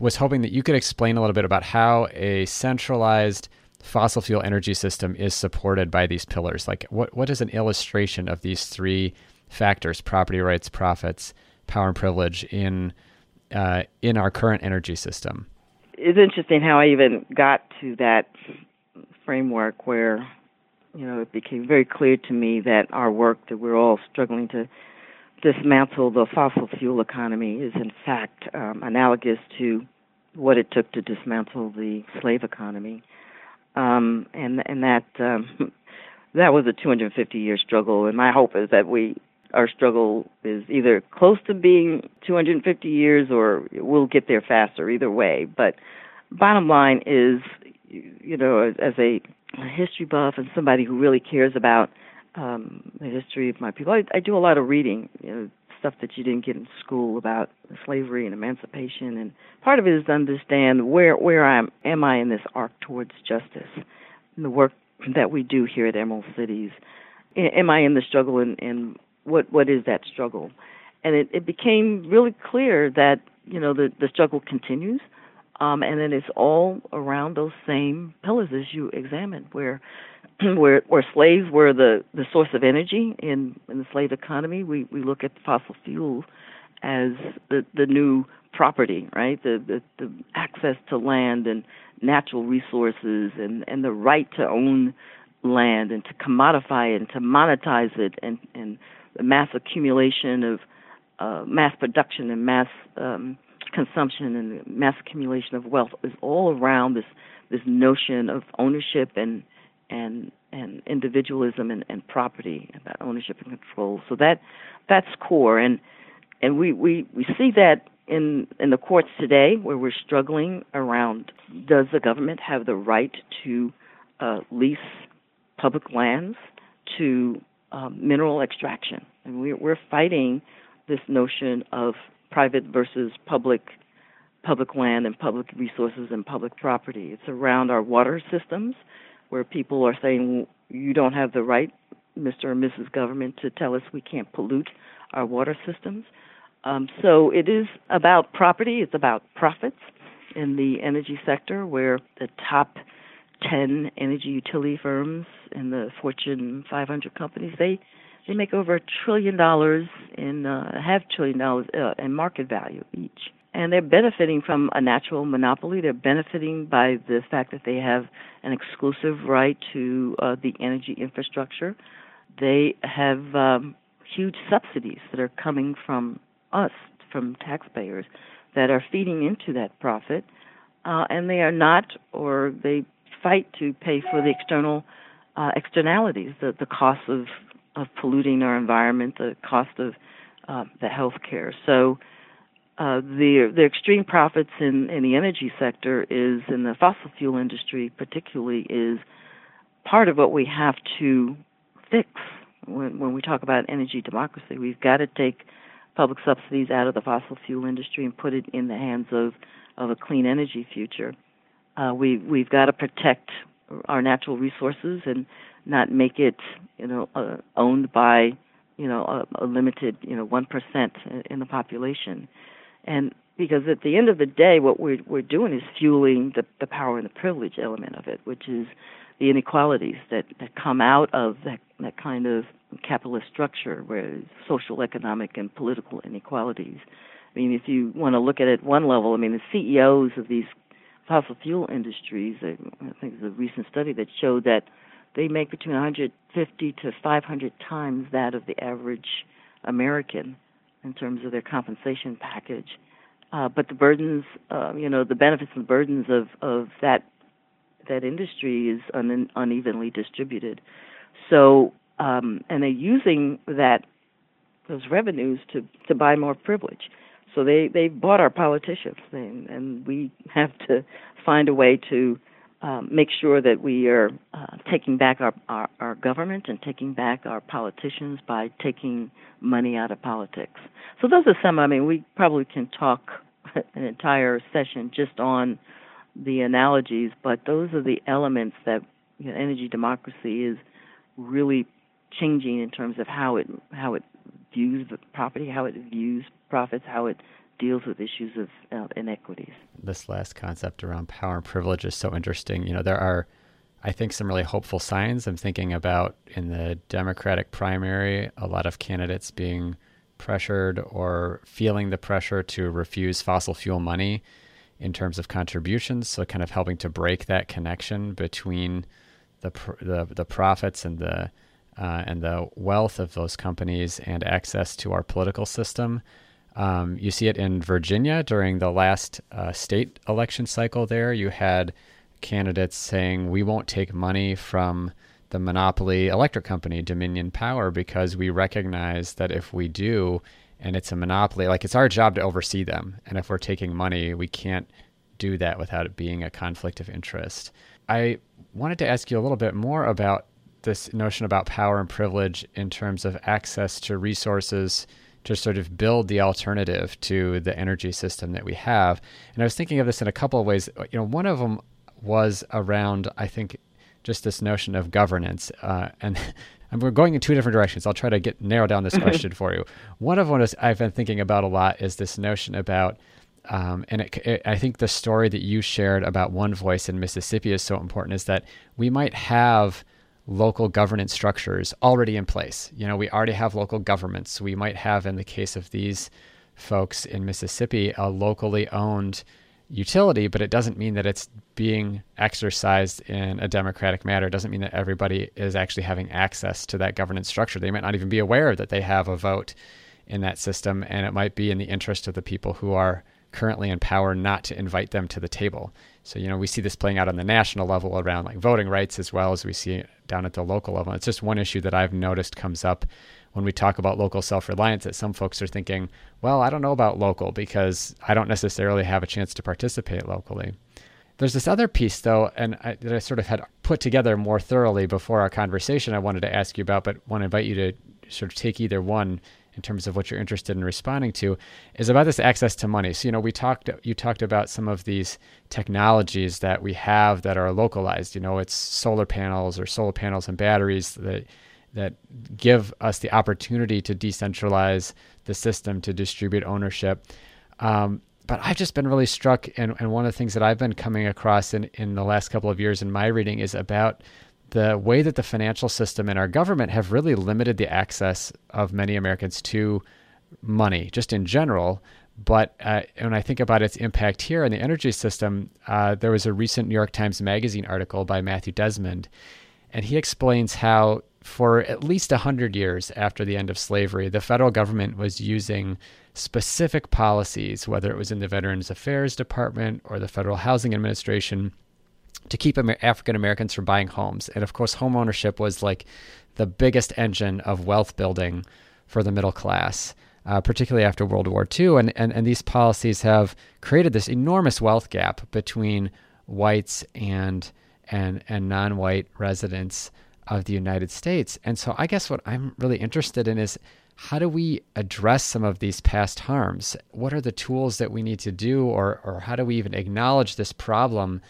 [0.00, 3.48] was hoping that you could explain a little bit about how a centralized
[3.84, 6.66] fossil fuel energy system is supported by these pillars.
[6.66, 9.12] Like, what, what is an illustration of these three
[9.48, 11.34] factors property rights, profits,
[11.66, 12.92] power, and privilege in
[13.54, 15.46] uh, in our current energy system.
[15.92, 18.30] It's interesting how I even got to that
[19.24, 20.26] framework where,
[20.94, 24.48] you know, it became very clear to me that our work that we're all struggling
[24.48, 24.68] to
[25.42, 29.86] dismantle the fossil fuel economy is in fact um, analogous to
[30.34, 33.02] what it took to dismantle the slave economy,
[33.74, 35.72] um, and and that um,
[36.34, 38.06] that was a 250 year struggle.
[38.06, 39.16] And my hope is that we
[39.52, 44.90] our struggle is either close to being 250 years or we'll get there faster.
[44.90, 45.76] Either way, but
[46.30, 47.40] bottom line is,
[47.88, 49.20] you know, as a
[49.76, 51.90] history buff and somebody who really cares about
[52.34, 53.92] um, the history of my people.
[53.92, 55.50] I, I do a lot of reading, you know,
[55.84, 57.50] stuff that you didn't get in school about
[57.84, 62.02] slavery and emancipation, and part of it is to understand where where I am, am
[62.02, 63.68] I in this arc towards justice,
[64.36, 64.72] and the work
[65.14, 66.70] that we do here at Emerald Cities.
[67.36, 70.50] Am I in the struggle, and, and what what is that struggle?
[71.02, 75.02] And it, it became really clear that you know the the struggle continues.
[75.60, 79.80] Um, and then it's all around those same pillars as you examined, where
[80.42, 84.64] where where slaves were the the source of energy in in the slave economy.
[84.64, 86.24] We we look at fossil fuels
[86.82, 87.12] as
[87.50, 89.42] the the new property, right?
[89.42, 91.64] The the, the access to land and
[92.02, 94.94] natural resources and and the right to own
[95.42, 98.78] land and to commodify it and to monetize it and and
[99.16, 100.60] the mass accumulation of
[101.20, 103.38] uh, mass production and mass um,
[103.74, 107.04] consumption and mass accumulation of wealth is all around this
[107.50, 109.42] this notion of ownership and
[109.90, 114.00] and and individualism and, and property about ownership and control.
[114.08, 114.40] So that
[114.88, 115.80] that's core and
[116.42, 121.32] and we, we, we see that in in the courts today where we're struggling around
[121.66, 123.72] does the government have the right to
[124.20, 124.76] uh, lease
[125.56, 126.36] public lands
[126.98, 127.40] to
[127.72, 130.42] um, mineral extraction and we, we're fighting
[130.86, 131.94] this notion of
[132.34, 133.62] private versus public
[134.42, 138.74] public land and public resources and public property it's around our water systems
[139.34, 141.72] where people are saying you don't have the right,
[142.18, 142.44] Mr.
[142.44, 142.90] or Mrs.
[142.92, 144.70] Government, to tell us we can't pollute
[145.12, 146.04] our water systems.
[146.64, 149.80] Um, so it is about property, it's about profits
[150.34, 152.76] in the energy sector, where the top
[153.50, 157.78] 10 energy utility firms in the Fortune 500 companies, they
[158.26, 162.84] they make over a trillion dollars in uh, half trillion dollars uh, in market value
[162.92, 165.80] each and they're benefiting from a natural monopoly.
[165.80, 168.06] They're benefiting by the fact that they have
[168.42, 171.76] an exclusive right to uh, the energy infrastructure.
[172.40, 173.76] They have um,
[174.14, 176.18] huge subsidies that are coming from
[176.52, 176.72] us,
[177.12, 178.04] from taxpayers,
[178.56, 180.24] that are feeding into that profit,
[180.84, 182.84] uh, and they are not, or they
[183.22, 184.84] fight to pay for the external
[185.36, 187.26] uh, externalities, the the cost of
[187.76, 189.94] of polluting our environment, the cost of
[190.48, 191.54] uh, the health care.
[191.66, 191.98] So
[192.78, 197.36] uh, the the extreme profits in, in the energy sector is in the fossil fuel
[197.36, 198.98] industry particularly is
[199.84, 201.36] part of what we have to
[201.90, 202.08] fix
[202.66, 204.58] when when we talk about energy democracy.
[204.58, 205.46] We've got to take
[205.94, 209.34] public subsidies out of the fossil fuel industry and put it in the hands of
[209.76, 211.14] of a clean energy future.
[211.76, 213.30] Uh, we we've got to protect
[213.86, 215.26] our natural resources and
[215.66, 216.36] not make it
[216.78, 218.30] you know uh, owned by
[218.76, 220.92] you know a, a limited you know one percent
[221.30, 222.28] in the population
[222.84, 226.44] and because at the end of the day, what we're we're doing is fueling the
[226.60, 228.66] the power and the privilege element of it, which is
[229.18, 232.44] the inequalities that that come out of that that kind of
[232.86, 236.78] capitalist structure, where social, economic, and political inequalities.
[237.34, 240.12] I mean, if you want to look at it one level, I mean, the CEOs
[240.16, 240.44] of these
[241.08, 242.56] fossil fuel industries, I
[243.00, 244.62] think there's a recent study that showed that
[245.16, 249.24] they make between 150 to 500 times that of the average
[249.64, 250.36] American
[250.82, 252.78] in terms of their compensation package.
[253.32, 257.04] Uh, but the burdens, uh, you know, the benefits and burdens of, of that
[257.88, 260.60] that industry is un- unevenly distributed.
[261.28, 263.84] So, um, and they're using that
[264.68, 266.90] those revenues to to buy more privilege.
[267.34, 270.84] So they they bought our politicians, and, and we have to
[271.24, 272.18] find a way to
[272.64, 276.94] um, make sure that we are uh, taking back our, our, our government and taking
[276.94, 279.10] back our politicians by taking
[279.42, 280.58] money out of politics.
[281.02, 281.58] So those are some.
[281.58, 283.02] I mean, we probably can talk
[283.74, 285.58] an entire session just on
[286.16, 288.80] the analogies, but those are the elements that
[289.18, 290.56] you know, energy democracy is
[291.18, 291.66] really
[292.18, 294.04] changing in terms of how it how it
[294.54, 297.18] views the property, how it views profits, how it
[297.64, 299.52] deals with issues of uh, inequities.
[299.82, 302.66] This last concept around power and privilege is so interesting.
[302.66, 303.26] You know, there are,
[303.82, 305.26] I think, some really hopeful signs.
[305.26, 309.76] I'm thinking about in the Democratic primary, a lot of candidates being
[310.18, 314.22] pressured or feeling the pressure to refuse fossil fuel money
[314.78, 316.08] in terms of contributions.
[316.08, 318.84] So, kind of helping to break that connection between
[319.40, 319.50] the
[319.80, 321.30] the, the profits and the
[321.76, 326.02] uh, and the wealth of those companies and access to our political system.
[326.56, 330.86] Um, you see it in Virginia during the last uh, state election cycle.
[330.86, 331.72] There, you had
[332.20, 334.92] candidates saying we won't take money from
[335.30, 340.22] the monopoly electric company Dominion Power because we recognize that if we do
[340.60, 342.96] and it's a monopoly, like it's our job to oversee them.
[343.06, 344.70] And if we're taking money, we can't
[345.18, 347.52] do that without it being a conflict of interest.
[347.88, 348.18] I
[348.54, 350.26] wanted to ask you a little bit more about
[350.62, 354.86] this notion about power and privilege in terms of access to resources
[355.24, 359.00] to sort of build the alternative to the energy system that we have.
[359.34, 360.68] And I was thinking of this in a couple of ways.
[360.92, 361.60] You know, one of them
[362.02, 363.56] was around, I think,
[364.02, 365.50] just this notion of governance.
[365.62, 366.18] Uh, and,
[366.70, 367.86] and we're going in two different directions.
[367.86, 369.64] I'll try to get narrow down this question for you.
[369.98, 372.98] One of them I've been thinking about a lot is this notion about,
[373.48, 377.00] um, and it, it, I think the story that you shared about One Voice in
[377.00, 378.14] Mississippi is so important.
[378.14, 378.44] Is that
[378.76, 379.84] we might have
[380.26, 382.70] local governance structures already in place.
[382.74, 384.40] You know, we already have local governments.
[384.40, 386.10] We might have, in the case of these
[386.54, 389.24] folks in Mississippi, a locally owned
[389.68, 394.26] utility, but it doesn't mean that it's being exercised in a democratic manner.
[394.26, 397.58] It doesn't mean that everybody is actually having access to that governance structure.
[397.58, 399.54] They might not even be aware that they have a vote
[400.06, 403.04] in that system, and it might be in the interest of the people who are
[403.32, 405.72] currently in power not to invite them to the table.
[406.06, 408.68] So, you know, we see this playing out on the national level around like voting
[408.68, 410.92] rights as well as we see it down at the local level.
[410.92, 412.84] It's just one issue that I've noticed comes up
[413.32, 415.88] when we talk about local self reliance that some folks are thinking,
[416.20, 420.06] well, I don't know about local because I don't necessarily have a chance to participate
[420.06, 420.52] locally.
[421.16, 424.40] There's this other piece, though, and I, that I sort of had put together more
[424.40, 425.94] thoroughly before our conversation.
[425.94, 427.72] I wanted to ask you about, but want to invite you to
[428.10, 429.20] sort of take either one
[429.56, 431.36] in terms of what you're interested in responding to
[431.78, 432.92] is about this access to money.
[432.92, 435.18] So, you know, we talked, you talked about some of these
[435.50, 438.14] technologies that we have that are localized.
[438.14, 441.24] You know, it's solar panels or solar panels and batteries that
[441.74, 441.94] that
[442.36, 444.92] give us the opportunity to decentralize
[445.24, 447.04] the system to distribute ownership.
[447.58, 450.56] Um, but I've just been really struck, and, and one of the things that I've
[450.56, 454.02] been coming across in, in the last couple of years in my reading is about
[454.50, 458.72] the way that the financial system and our government have really limited the access of
[458.72, 459.82] many Americans to
[460.42, 461.82] money, just in general.
[462.22, 466.12] But uh, when I think about its impact here in the energy system, uh, there
[466.12, 469.08] was a recent New York Times Magazine article by Matthew Desmond,
[469.72, 474.20] and he explains how for at least 100 years after the end of slavery, the
[474.20, 475.78] federal government was using
[476.12, 481.52] specific policies, whether it was in the Veterans Affairs Department or the Federal Housing Administration,
[482.28, 484.28] to keep African Americans from buying homes.
[484.30, 485.84] And of course, home ownership was like
[486.36, 488.44] the biggest engine of wealth building
[488.86, 489.94] for the middle class.
[490.26, 491.76] Uh, particularly after World War II.
[491.76, 495.90] And, and, and these policies have created this enormous wealth gap between
[496.24, 497.52] whites and,
[497.90, 499.90] and, and non white residents
[500.28, 501.38] of the United States.
[501.44, 503.58] And so I guess what I'm really interested in is
[503.96, 506.76] how do we address some of these past harms?
[506.90, 509.74] What are the tools that we need to do, or, or how do we even
[509.74, 511.20] acknowledge this problem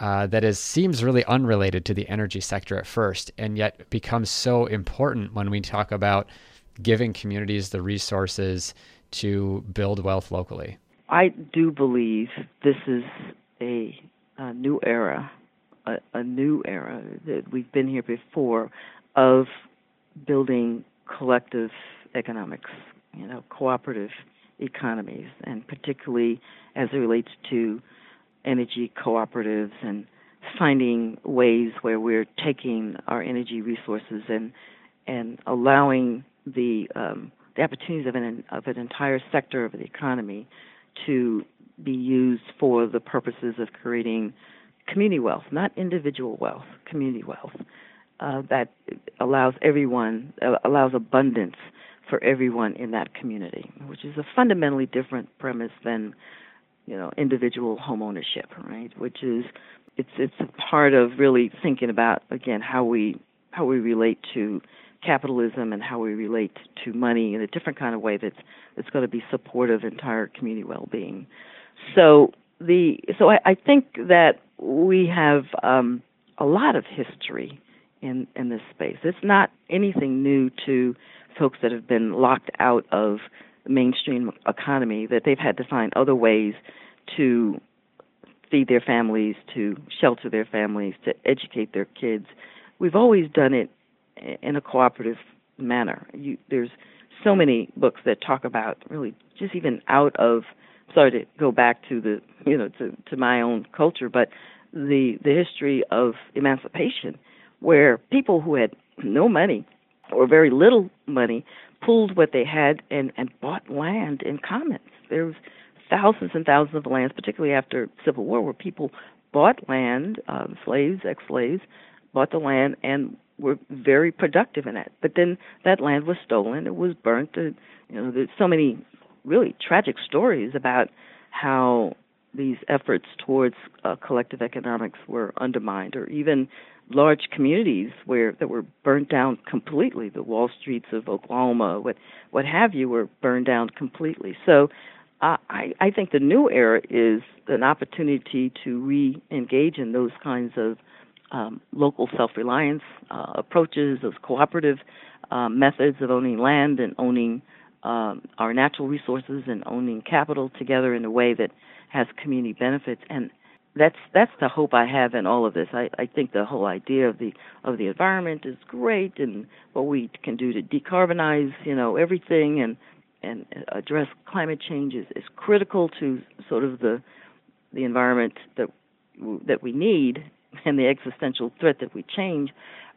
[0.00, 4.30] uh, that is seems really unrelated to the energy sector at first, and yet becomes
[4.30, 6.28] so important when we talk about
[6.82, 8.74] giving communities the resources
[9.10, 10.78] to build wealth locally?
[11.08, 12.28] I do believe
[12.64, 13.04] this is
[13.60, 14.00] a,
[14.38, 15.30] a new era
[15.86, 18.70] a, a new era that we've been here before
[19.16, 19.46] of
[20.26, 20.84] building
[21.18, 21.70] collective
[22.14, 22.70] economics,
[23.14, 24.10] you know, cooperative
[24.58, 26.40] economies, and particularly
[26.76, 27.80] as it relates to
[28.44, 30.06] energy cooperatives and
[30.58, 34.52] finding ways where we're taking our energy resources and
[35.06, 40.46] and allowing the um, the opportunities of an of an entire sector of the economy
[41.06, 41.44] to
[41.82, 44.32] be used for the purposes of creating
[44.86, 47.52] community wealth, not individual wealth, community wealth
[48.20, 48.72] uh, that
[49.20, 51.56] allows everyone, uh, allows abundance
[52.08, 56.14] for everyone in that community, which is a fundamentally different premise than,
[56.86, 58.90] you know, individual home ownership, right?
[58.98, 59.44] Which is,
[59.96, 63.20] it's it's a part of really thinking about again how we
[63.50, 64.60] how we relate to
[65.04, 68.36] capitalism and how we relate to money in a different kind of way that's
[68.76, 71.26] that's going to be supportive of entire community well-being.
[71.94, 76.02] So the so I, I think that we have um,
[76.38, 77.60] a lot of history
[78.00, 78.96] in in this space.
[79.02, 80.94] It's not anything new to
[81.38, 83.18] folks that have been locked out of
[83.66, 86.54] mainstream economy that they've had to find other ways
[87.16, 87.60] to
[88.50, 92.26] feed their families, to shelter their families, to educate their kids.
[92.78, 93.70] We've always done it
[94.42, 95.16] in a cooperative
[95.58, 96.06] manner.
[96.12, 96.70] You, there's
[97.24, 100.42] so many books that talk about really just even out of
[100.94, 104.28] sorry to go back to the you know to to my own culture, but
[104.72, 107.18] the the history of emancipation,
[107.60, 109.66] where people who had no money
[110.10, 111.44] or very little money
[111.84, 114.80] pooled what they had and and bought land in commons.
[115.10, 115.34] There was
[115.90, 118.90] thousands and thousands of lands, particularly after Civil War, where people
[119.32, 121.62] bought land, um, slaves, ex-slaves,
[122.12, 124.92] bought the land and were very productive in it.
[125.00, 126.66] But then that land was stolen.
[126.66, 127.30] It was burnt.
[127.36, 127.54] you
[127.90, 128.78] know, there's so many
[129.24, 130.88] really tragic stories about
[131.30, 131.94] how
[132.34, 136.48] these efforts towards uh, collective economics were undermined, or even
[136.94, 140.08] large communities where that were burned down completely.
[140.08, 141.96] The Wall Streets of Oklahoma, what
[142.30, 144.36] what have you, were burned down completely.
[144.46, 144.68] So.
[145.20, 150.54] Uh, I, I think the new era is an opportunity to re-engage in those kinds
[150.56, 150.78] of
[151.30, 154.78] um, local self-reliance uh, approaches, those cooperative
[155.30, 157.40] uh, methods of owning land and owning
[157.82, 161.50] um, our natural resources and owning capital together in a way that
[161.88, 163.30] has community benefits and
[163.74, 165.68] that's that's the hope I have in all of this.
[165.72, 167.32] I, I think the whole idea of the
[167.64, 172.60] of the environment is great and what we can do to decarbonize, you know, everything
[172.60, 172.76] and
[173.22, 177.02] and address climate change is, is critical to sort of the
[177.72, 178.68] the environment that
[179.46, 180.24] that we need
[180.64, 182.50] and the existential threat that we change.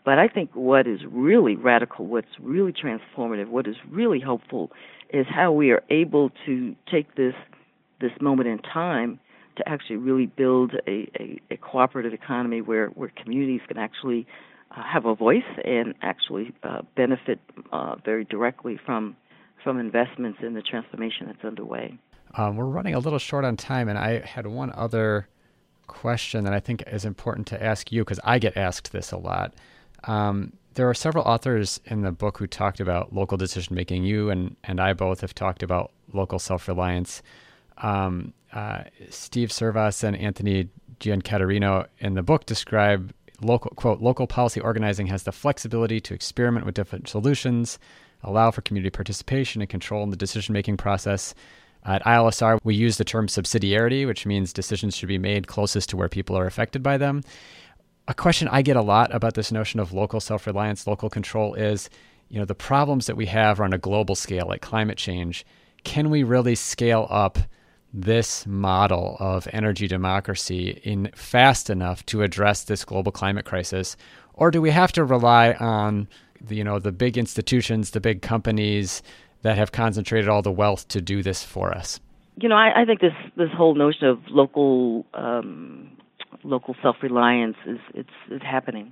[0.04, 4.72] But I think what is really radical, what's really transformative, what is really hopeful
[5.10, 7.34] is how we are able to take this
[8.02, 9.20] this moment in time
[9.58, 14.28] to actually really build a, a, a cooperative economy where, where communities can actually
[14.72, 17.39] uh, have a voice and actually uh, benefit
[17.72, 19.16] uh, very directly from
[19.64, 21.97] from investments in the transformation that's underway.
[22.36, 25.28] Um, we're running a little short on time, and I had one other
[25.88, 29.18] question that I think is important to ask you because I get asked this a
[29.18, 29.56] lot.
[30.03, 34.03] Um, there are several authors in the book who talked about local decision making.
[34.03, 37.24] You and, and I both have talked about local self reliance.
[37.78, 44.62] Um, uh, Steve Servas and Anthony Giancatarino in the book describe local quote local policy
[44.62, 47.78] organizing has the flexibility to experiment with different solutions,
[48.24, 51.36] allow for community participation and control in the decision making process.
[51.84, 55.97] At ILSR, we use the term subsidiarity, which means decisions should be made closest to
[55.97, 57.22] where people are affected by them
[58.08, 61.56] a question I get a lot about this notion of local self reliance, local control
[61.56, 61.89] is,
[62.30, 65.45] you know, the problems that we have are on a global scale, like climate change.
[65.84, 67.39] Can we really scale up
[67.96, 73.96] this model of energy democracy in fast enough to address this global climate crisis,
[74.34, 76.10] or do we have to rely on,
[76.41, 79.02] the, you know, the big institutions, the big companies
[79.43, 82.02] that have concentrated all the wealth to do this for us?
[82.38, 85.91] You know, I, I think this this whole notion of local um,
[86.43, 88.91] local self-reliance is it's it's happening.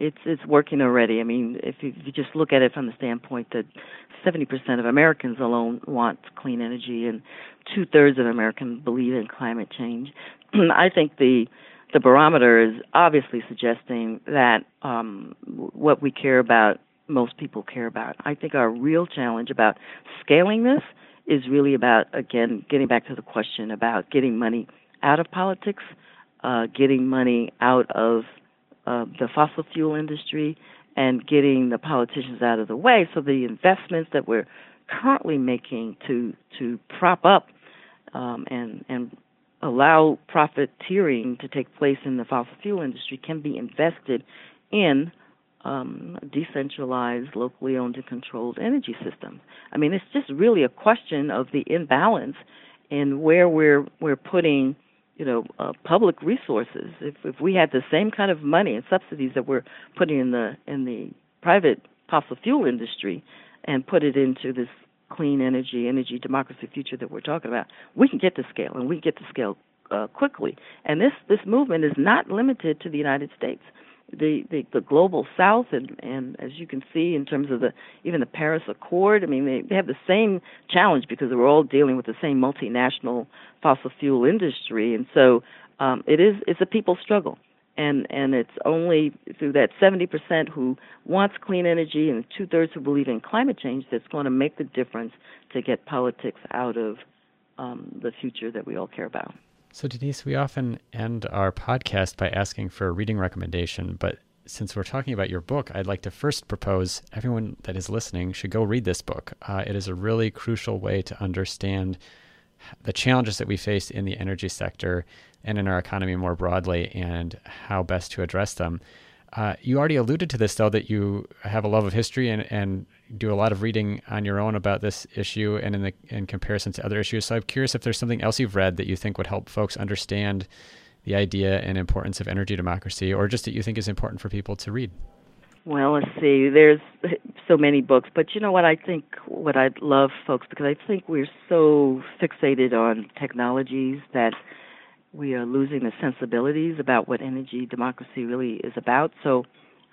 [0.00, 1.20] It's it's working already.
[1.20, 3.66] I mean, if you, if you just look at it from the standpoint that
[4.26, 7.22] 70% of Americans alone want clean energy, and
[7.74, 10.12] two thirds of Americans believe in climate change,
[10.54, 11.46] I think the
[11.92, 18.16] the barometer is obviously suggesting that um, what we care about, most people care about.
[18.24, 19.76] I think our real challenge about
[20.24, 20.82] scaling this
[21.26, 24.66] is really about again getting back to the question about getting money
[25.02, 25.82] out of politics
[26.42, 28.24] uh, getting money out of
[28.86, 30.56] uh, the fossil fuel industry
[30.96, 33.08] and getting the politicians out of the way.
[33.14, 34.46] So the investments that we're
[35.00, 37.46] currently making to to prop up
[38.14, 39.16] um, and and
[39.62, 44.24] allow profiteering to take place in the fossil fuel industry can be invested
[44.72, 45.12] in
[45.64, 49.40] um, decentralized, locally owned and controlled energy systems.
[49.72, 52.34] I mean, it's just really a question of the imbalance
[52.90, 54.76] in where we're we're putting
[55.16, 56.90] you know, uh, public resources.
[57.00, 59.64] If if we had the same kind of money and subsidies that we're
[59.96, 61.10] putting in the in the
[61.42, 61.80] private
[62.10, 63.22] fossil fuel industry,
[63.64, 64.68] and put it into this
[65.14, 68.88] clean energy, energy democracy future that we're talking about, we can get to scale, and
[68.88, 69.56] we can get to scale
[69.90, 70.56] uh, quickly.
[70.84, 73.62] And this this movement is not limited to the United States.
[74.14, 77.72] The, the, the global south and, and as you can see in terms of the
[78.04, 81.62] even the Paris Accord, I mean they, they have the same challenge because we're all
[81.62, 83.26] dealing with the same multinational
[83.62, 84.94] fossil fuel industry.
[84.94, 85.42] And so
[85.80, 87.38] um, it is it's a people struggle
[87.76, 92.80] and and it's only through that 70% who wants clean energy and two thirds who
[92.80, 95.12] believe in climate change that's going to make the difference
[95.52, 96.98] to get politics out of
[97.58, 99.34] um, the future that we all care about.
[99.72, 104.76] So, Denise, we often end our podcast by asking for a reading recommendation, but since
[104.76, 108.50] we're talking about your book, I'd like to first propose everyone that is listening should
[108.50, 109.32] go read this book.
[109.42, 111.96] Uh, it is a really crucial way to understand
[112.82, 115.04] the challenges that we face in the energy sector
[115.44, 118.80] and in our economy more broadly and how best to address them.
[119.34, 122.50] Uh, you already alluded to this, though, that you have a love of history and,
[122.52, 122.84] and
[123.16, 126.26] do a lot of reading on your own about this issue and in the in
[126.26, 127.24] comparison to other issues.
[127.24, 129.76] So I'm curious if there's something else you've read that you think would help folks
[129.78, 130.46] understand
[131.04, 134.28] the idea and importance of energy democracy, or just that you think is important for
[134.28, 134.90] people to read.
[135.64, 136.48] Well, let's see.
[136.48, 136.80] There's
[137.48, 138.64] so many books, but you know what?
[138.64, 144.34] I think what I'd love, folks, because I think we're so fixated on technologies that
[145.12, 149.12] we are losing the sensibilities about what energy democracy really is about.
[149.22, 149.44] So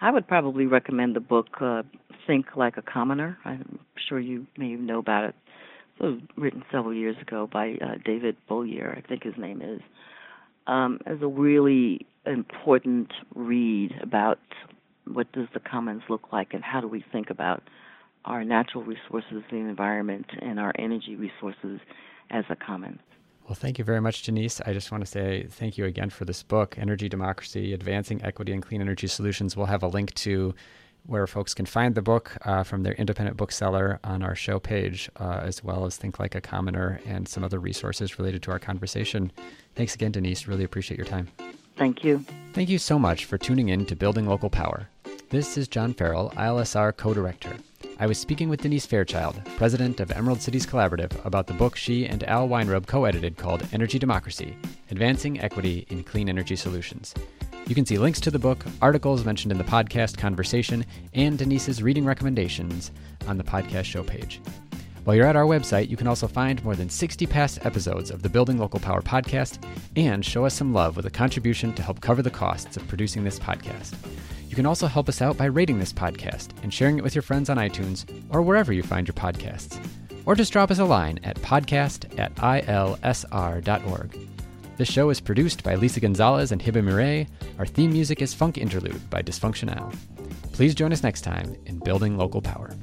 [0.02, 1.84] I would probably recommend the book uh,
[2.26, 3.38] Think Like a Commoner.
[3.44, 5.36] I'm sure you may know about it.
[6.00, 9.82] It was written several years ago by uh, David Bollier, I think his name is.
[10.68, 14.40] Um, as a really important read about
[15.06, 17.64] what does the commons look like and how do we think about
[18.26, 21.80] our natural resources, the environment, and our energy resources
[22.30, 23.00] as a common.
[23.50, 24.62] Well, thank you very much, Denise.
[24.62, 28.54] I just want to say thank you again for this book, Energy Democracy Advancing Equity
[28.54, 29.58] and Clean Energy Solutions.
[29.58, 30.54] We'll have a link to
[31.08, 35.10] where folks can find the book uh, from their independent bookseller on our show page,
[35.20, 38.60] uh, as well as Think Like a Commoner and some other resources related to our
[38.60, 39.32] conversation.
[39.74, 40.48] Thanks again, Denise.
[40.48, 41.28] Really appreciate your time.
[41.76, 42.24] Thank you.
[42.54, 44.88] Thank you so much for tuning in to Building Local Power.
[45.32, 47.56] This is John Farrell, ILSR co director.
[48.02, 52.06] I was speaking with Denise Fairchild, president of Emerald Cities Collaborative, about the book she
[52.06, 54.56] and Al Weinrub co edited called Energy Democracy
[54.90, 57.14] Advancing Equity in Clean Energy Solutions.
[57.68, 61.84] You can see links to the book, articles mentioned in the podcast conversation, and Denise's
[61.84, 62.92] reading recommendations
[63.28, 64.40] on the podcast show page.
[65.04, 68.22] While you're at our website, you can also find more than 60 past episodes of
[68.22, 69.62] the Building Local Power podcast
[69.98, 73.26] and show us some love with a contribution to help cover the costs of producing
[73.26, 73.94] this podcast.
[74.60, 77.22] You can also help us out by rating this podcast and sharing it with your
[77.22, 79.80] friends on iTunes or wherever you find your podcasts.
[80.26, 84.18] Or just drop us a line at podcast at ilsr.org.
[84.76, 87.30] This show is produced by Lisa Gonzalez and Hibba Meraay.
[87.58, 89.96] Our theme music is Funk Interlude by Dysfunctional.
[90.52, 92.76] Please join us next time in Building Local Power.